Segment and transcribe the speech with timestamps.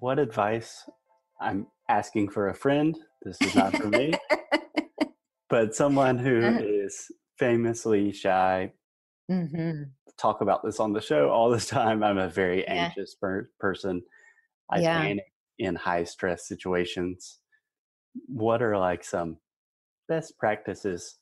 [0.00, 0.88] what advice?
[1.40, 2.96] I'm asking for a friend.
[3.22, 4.12] This is not for me,
[5.48, 6.60] but someone who Uh-huh.
[6.62, 8.72] is famously shy.
[9.30, 9.90] Mhm.
[10.16, 12.02] Talk about this on the show all the time.
[12.02, 12.86] I'm a very Yeah.
[12.86, 14.02] anxious per- person.
[14.70, 15.02] I Yeah.
[15.02, 17.40] panic in high stress situations.
[18.28, 19.38] What are like some
[20.08, 21.18] best practices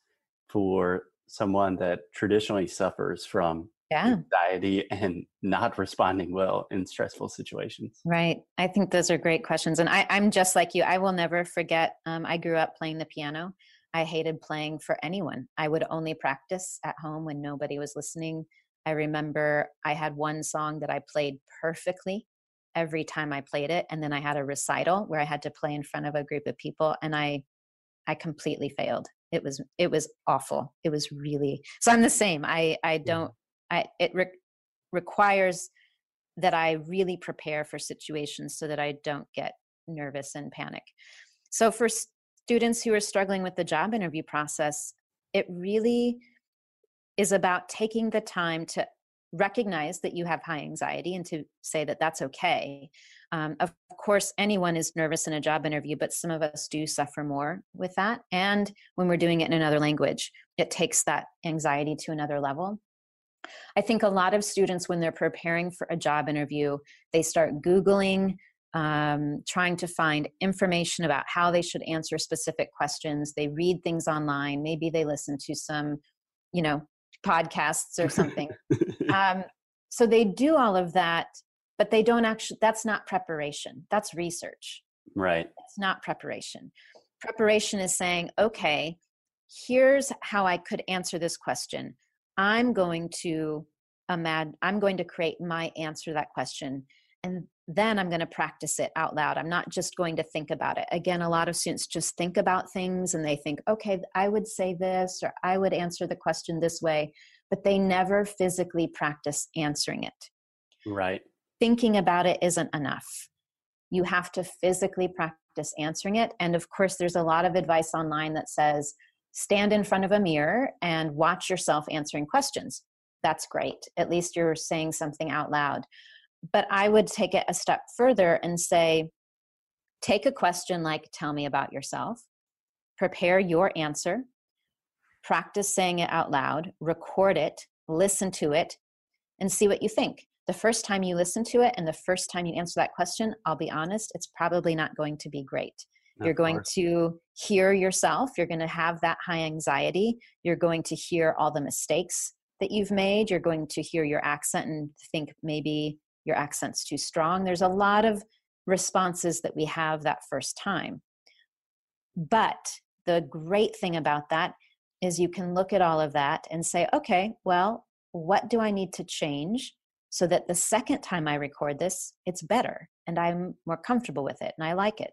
[0.48, 4.06] for someone that traditionally suffers from Yeah.
[4.06, 8.00] anxiety and not responding well in stressful situations?
[8.04, 8.38] Right.
[8.58, 9.78] I think those are great questions.
[9.78, 10.82] And I, I'm just like you.
[10.82, 11.96] I will never forget.
[12.06, 13.52] Um, I grew up playing the piano.
[13.94, 15.48] I hated playing for anyone.
[15.58, 18.46] I would only practice at home when nobody was listening.
[18.86, 22.26] I remember I had one song that I played perfectly
[22.74, 23.86] every time I played it.
[23.90, 26.24] And then I had a recital where I had to play in front of a
[26.24, 27.42] group of people and I
[28.06, 29.06] I completely failed.
[29.30, 30.74] It was it was awful.
[30.84, 32.44] It was really so I'm the same.
[32.44, 33.32] I I don't
[33.72, 34.26] I it re-
[34.92, 35.70] requires
[36.36, 39.54] that I really prepare for situations so that I don't get
[39.88, 40.82] nervous and panic.
[41.50, 41.88] So, for
[42.46, 44.94] students who are struggling with the job interview process,
[45.32, 46.18] it really
[47.16, 48.86] is about taking the time to
[49.32, 52.90] recognize that you have high anxiety and to say that that's okay.
[53.32, 56.86] Um, of course, anyone is nervous in a job interview, but some of us do
[56.86, 58.20] suffer more with that.
[58.30, 62.78] And when we're doing it in another language, it takes that anxiety to another level.
[63.76, 66.78] I think a lot of students, when they're preparing for a job interview,
[67.12, 68.36] they start Googling,
[68.74, 73.34] um, trying to find information about how they should answer specific questions.
[73.34, 74.62] They read things online.
[74.62, 75.98] Maybe they listen to some,
[76.52, 76.82] you know,
[77.24, 78.50] podcasts or something.
[79.12, 79.44] um,
[79.90, 81.26] so they do all of that,
[81.78, 83.86] but they don't actually, that's not preparation.
[83.90, 84.82] That's research.
[85.14, 85.48] right.
[85.66, 86.72] It's not preparation.
[87.20, 88.96] Preparation is saying, okay,
[89.66, 91.96] here's how I could answer this question.
[92.36, 93.66] I'm going to
[94.10, 96.84] imagine, I'm going to create my answer to that question.
[97.24, 99.38] And then I'm going to practice it out loud.
[99.38, 100.86] I'm not just going to think about it.
[100.90, 104.46] Again, a lot of students just think about things and they think, okay, I would
[104.48, 107.12] say this or I would answer the question this way,
[107.48, 110.30] but they never physically practice answering it
[110.86, 111.22] Right.
[111.60, 113.06] thinking about it isn't enough.
[113.90, 116.32] You have to physically practice answering it.
[116.40, 118.94] And of course, there's a lot of advice online that says
[119.32, 122.82] stand in front of a mirror and watch yourself answering questions.
[123.22, 123.84] That's great.
[123.96, 125.84] At least you're saying something out loud.
[126.52, 129.10] But I would take it a step further and say,
[130.00, 132.20] take a question like, tell me about yourself,
[132.98, 134.24] prepare your answer,
[135.22, 138.76] practice saying it out loud, record it, listen to it,
[139.40, 142.30] and see what you think the first time you listen to it and the first
[142.30, 145.86] time you answer that question, I'll be honest, it's probably not going to be great.
[146.24, 148.30] You're going to hear yourself.
[148.36, 150.18] You're going to have that high anxiety.
[150.42, 153.30] You're going to hear all the mistakes that you've made.
[153.30, 157.44] You're going to hear your accent and think maybe your accent's too strong.
[157.44, 158.22] There's a lot of
[158.66, 161.02] responses that we have that first time.
[162.16, 162.72] But
[163.06, 164.54] the great thing about that
[165.00, 168.70] is you can look at all of that and say, okay, well, what do I
[168.70, 169.74] need to change
[170.10, 174.40] so that the second time I record this, it's better and I'm more comfortable with
[174.42, 175.10] it and I like it.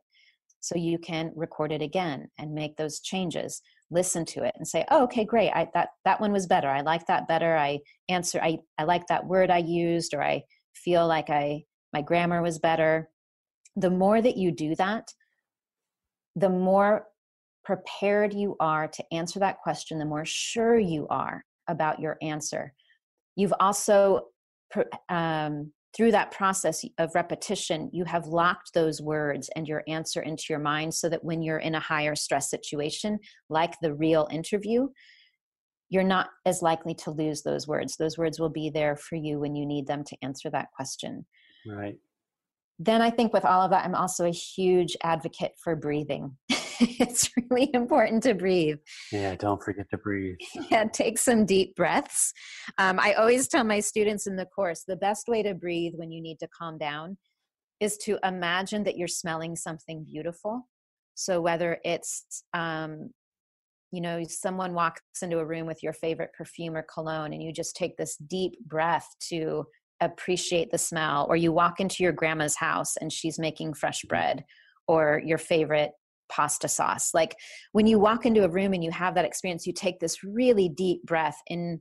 [0.61, 4.85] So you can record it again and make those changes, listen to it and say,
[4.91, 5.51] oh, okay, great.
[5.51, 6.69] I, that, that one was better.
[6.69, 7.55] I like that better.
[7.55, 10.43] I answer, I, I like that word I used, or I
[10.73, 13.09] feel like I, my grammar was better.
[13.75, 15.13] The more that you do that,
[16.35, 17.07] the more
[17.63, 22.73] prepared you are to answer that question, the more sure you are about your answer.
[23.35, 24.27] You've also
[25.07, 30.45] um, through that process of repetition, you have locked those words and your answer into
[30.49, 33.19] your mind so that when you're in a higher stress situation,
[33.49, 34.87] like the real interview,
[35.89, 37.97] you're not as likely to lose those words.
[37.97, 41.25] Those words will be there for you when you need them to answer that question.
[41.65, 41.95] Right.
[42.77, 46.37] Then I think with all of that, I'm also a huge advocate for breathing.
[46.99, 48.77] it's really important to breathe.
[49.11, 50.37] Yeah, don't forget to breathe.
[50.71, 52.33] Yeah, take some deep breaths.
[52.77, 56.11] Um, I always tell my students in the course the best way to breathe when
[56.11, 57.17] you need to calm down
[57.79, 60.67] is to imagine that you're smelling something beautiful.
[61.15, 63.09] So whether it's um,
[63.91, 67.51] you know someone walks into a room with your favorite perfume or cologne and you
[67.51, 69.65] just take this deep breath to
[70.01, 74.45] appreciate the smell or you walk into your grandma's house and she's making fresh bread
[74.87, 75.91] or your favorite
[76.29, 77.35] pasta sauce like
[77.71, 80.69] when you walk into a room and you have that experience you take this really
[80.69, 81.79] deep breath in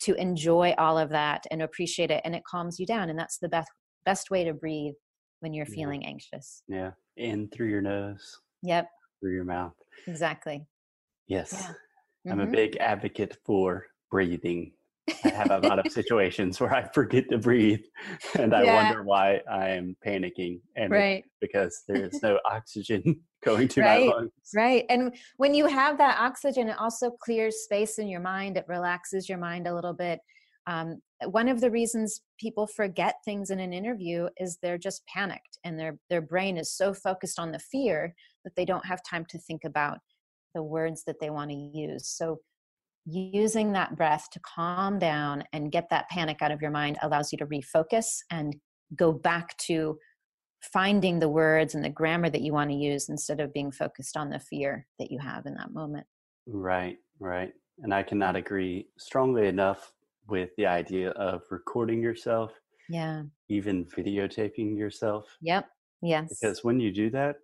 [0.00, 3.38] to enjoy all of that and appreciate it and it calms you down and that's
[3.38, 3.70] the best
[4.04, 4.94] best way to breathe
[5.40, 5.74] when you're Yeah.
[5.74, 6.92] feeling anxious Yeah.
[7.16, 8.88] In through your nose, yep
[9.20, 9.74] through your mouth.
[10.06, 10.66] exactly
[11.28, 11.52] Yes.
[11.52, 11.72] Yeah.
[12.32, 12.52] I'm a Mhm.
[12.52, 14.72] big advocate for breathing
[15.24, 17.80] I have a lot of situations where I forget to breathe
[18.38, 18.74] and I yeah.
[18.74, 20.60] wonder why I am panicking.
[20.76, 21.24] And right.
[21.40, 24.06] because there's no oxygen going to right.
[24.06, 24.30] my lungs.
[24.54, 24.84] Right.
[24.90, 28.56] And when you have that oxygen, it also clears space in your mind.
[28.56, 30.20] It relaxes your mind a little bit.
[30.66, 35.58] Um, one of the reasons people forget things in an interview is they're just panicked
[35.64, 38.14] and their their brain is so focused on the fear
[38.44, 39.98] that they don't have time to think about
[40.54, 42.08] the words that they want to use.
[42.08, 42.40] So
[43.06, 47.30] using that breath to calm down and get that panic out of your mind allows
[47.32, 48.56] you to refocus and
[48.96, 49.96] go back to
[50.72, 54.16] finding the words and the grammar that you want to use instead of being focused
[54.16, 56.06] on the fear that you have in that moment.
[56.46, 57.52] Right, right.
[57.82, 59.92] And I cannot agree strongly enough
[60.28, 62.52] with the idea of recording yourself.
[62.88, 63.22] Yeah.
[63.48, 65.36] Even videotaping yourself.
[65.42, 65.68] Yep.
[66.02, 66.28] Yes.
[66.28, 67.36] Because when you do that,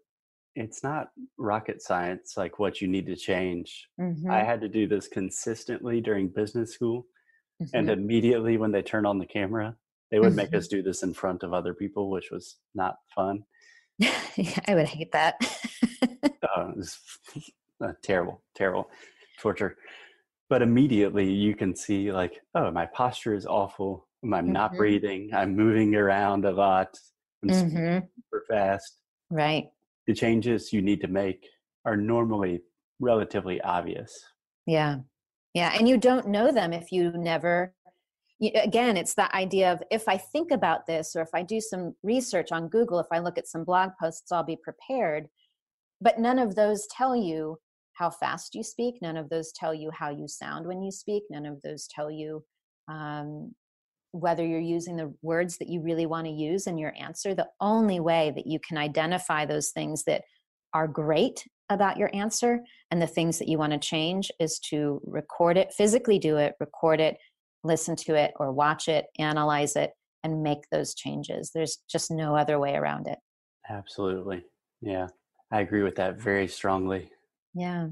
[0.55, 1.09] it's not
[1.39, 3.89] rocket science like what you need to change.
[4.01, 4.31] Mm-hmm.
[4.31, 7.07] I had to do this consistently during business school.
[7.63, 7.77] Mm-hmm.
[7.77, 9.77] And immediately when they turn on the camera,
[10.13, 10.77] they would make us mm-hmm.
[10.77, 13.43] do this in front of other people, which was not fun.
[14.03, 15.35] I would hate that.
[16.23, 16.99] uh, it was
[17.85, 18.89] uh, terrible, terrible
[19.41, 19.77] torture.
[20.49, 24.07] But immediately you can see, like, oh, my posture is awful.
[24.23, 24.53] I'm mm-hmm.
[24.53, 25.31] not breathing.
[25.35, 26.97] I'm moving around a lot.
[27.43, 28.07] I'm mm-hmm.
[28.07, 28.99] super fast.
[29.31, 29.71] Right
[30.07, 31.49] the changes you need to make
[31.85, 32.61] are normally
[33.01, 34.25] relatively obvious.
[34.67, 34.99] Yeah.
[35.55, 35.73] Yeah.
[35.77, 37.75] And you don't know them if you never,
[38.43, 41.95] again, it's that idea of if I think about this or if I do some
[42.03, 45.29] research on Google, if I look at some blog posts, I'll be prepared.
[46.01, 47.59] But none of those tell you
[47.95, 48.97] how fast you speak.
[49.01, 51.23] None of those tell you how you sound when you speak.
[51.31, 52.43] None of those tell you
[52.89, 53.55] um,
[54.13, 57.49] whether you're using the words that you really want to use in your answer, the
[57.61, 60.23] only way that you can identify those things that
[60.75, 62.61] are great about your answer
[62.91, 66.55] and the things that you want to change is to record it, physically do it,
[66.61, 67.17] record it,
[67.65, 69.91] listen to it, or watch it, analyze it,
[70.25, 71.51] and make those changes.
[71.55, 73.19] There's just no other way around it.
[73.69, 74.45] Absolutely.
[74.81, 75.09] Yeah.
[75.51, 77.11] I agree with that very strongly.
[77.55, 77.89] Yeah.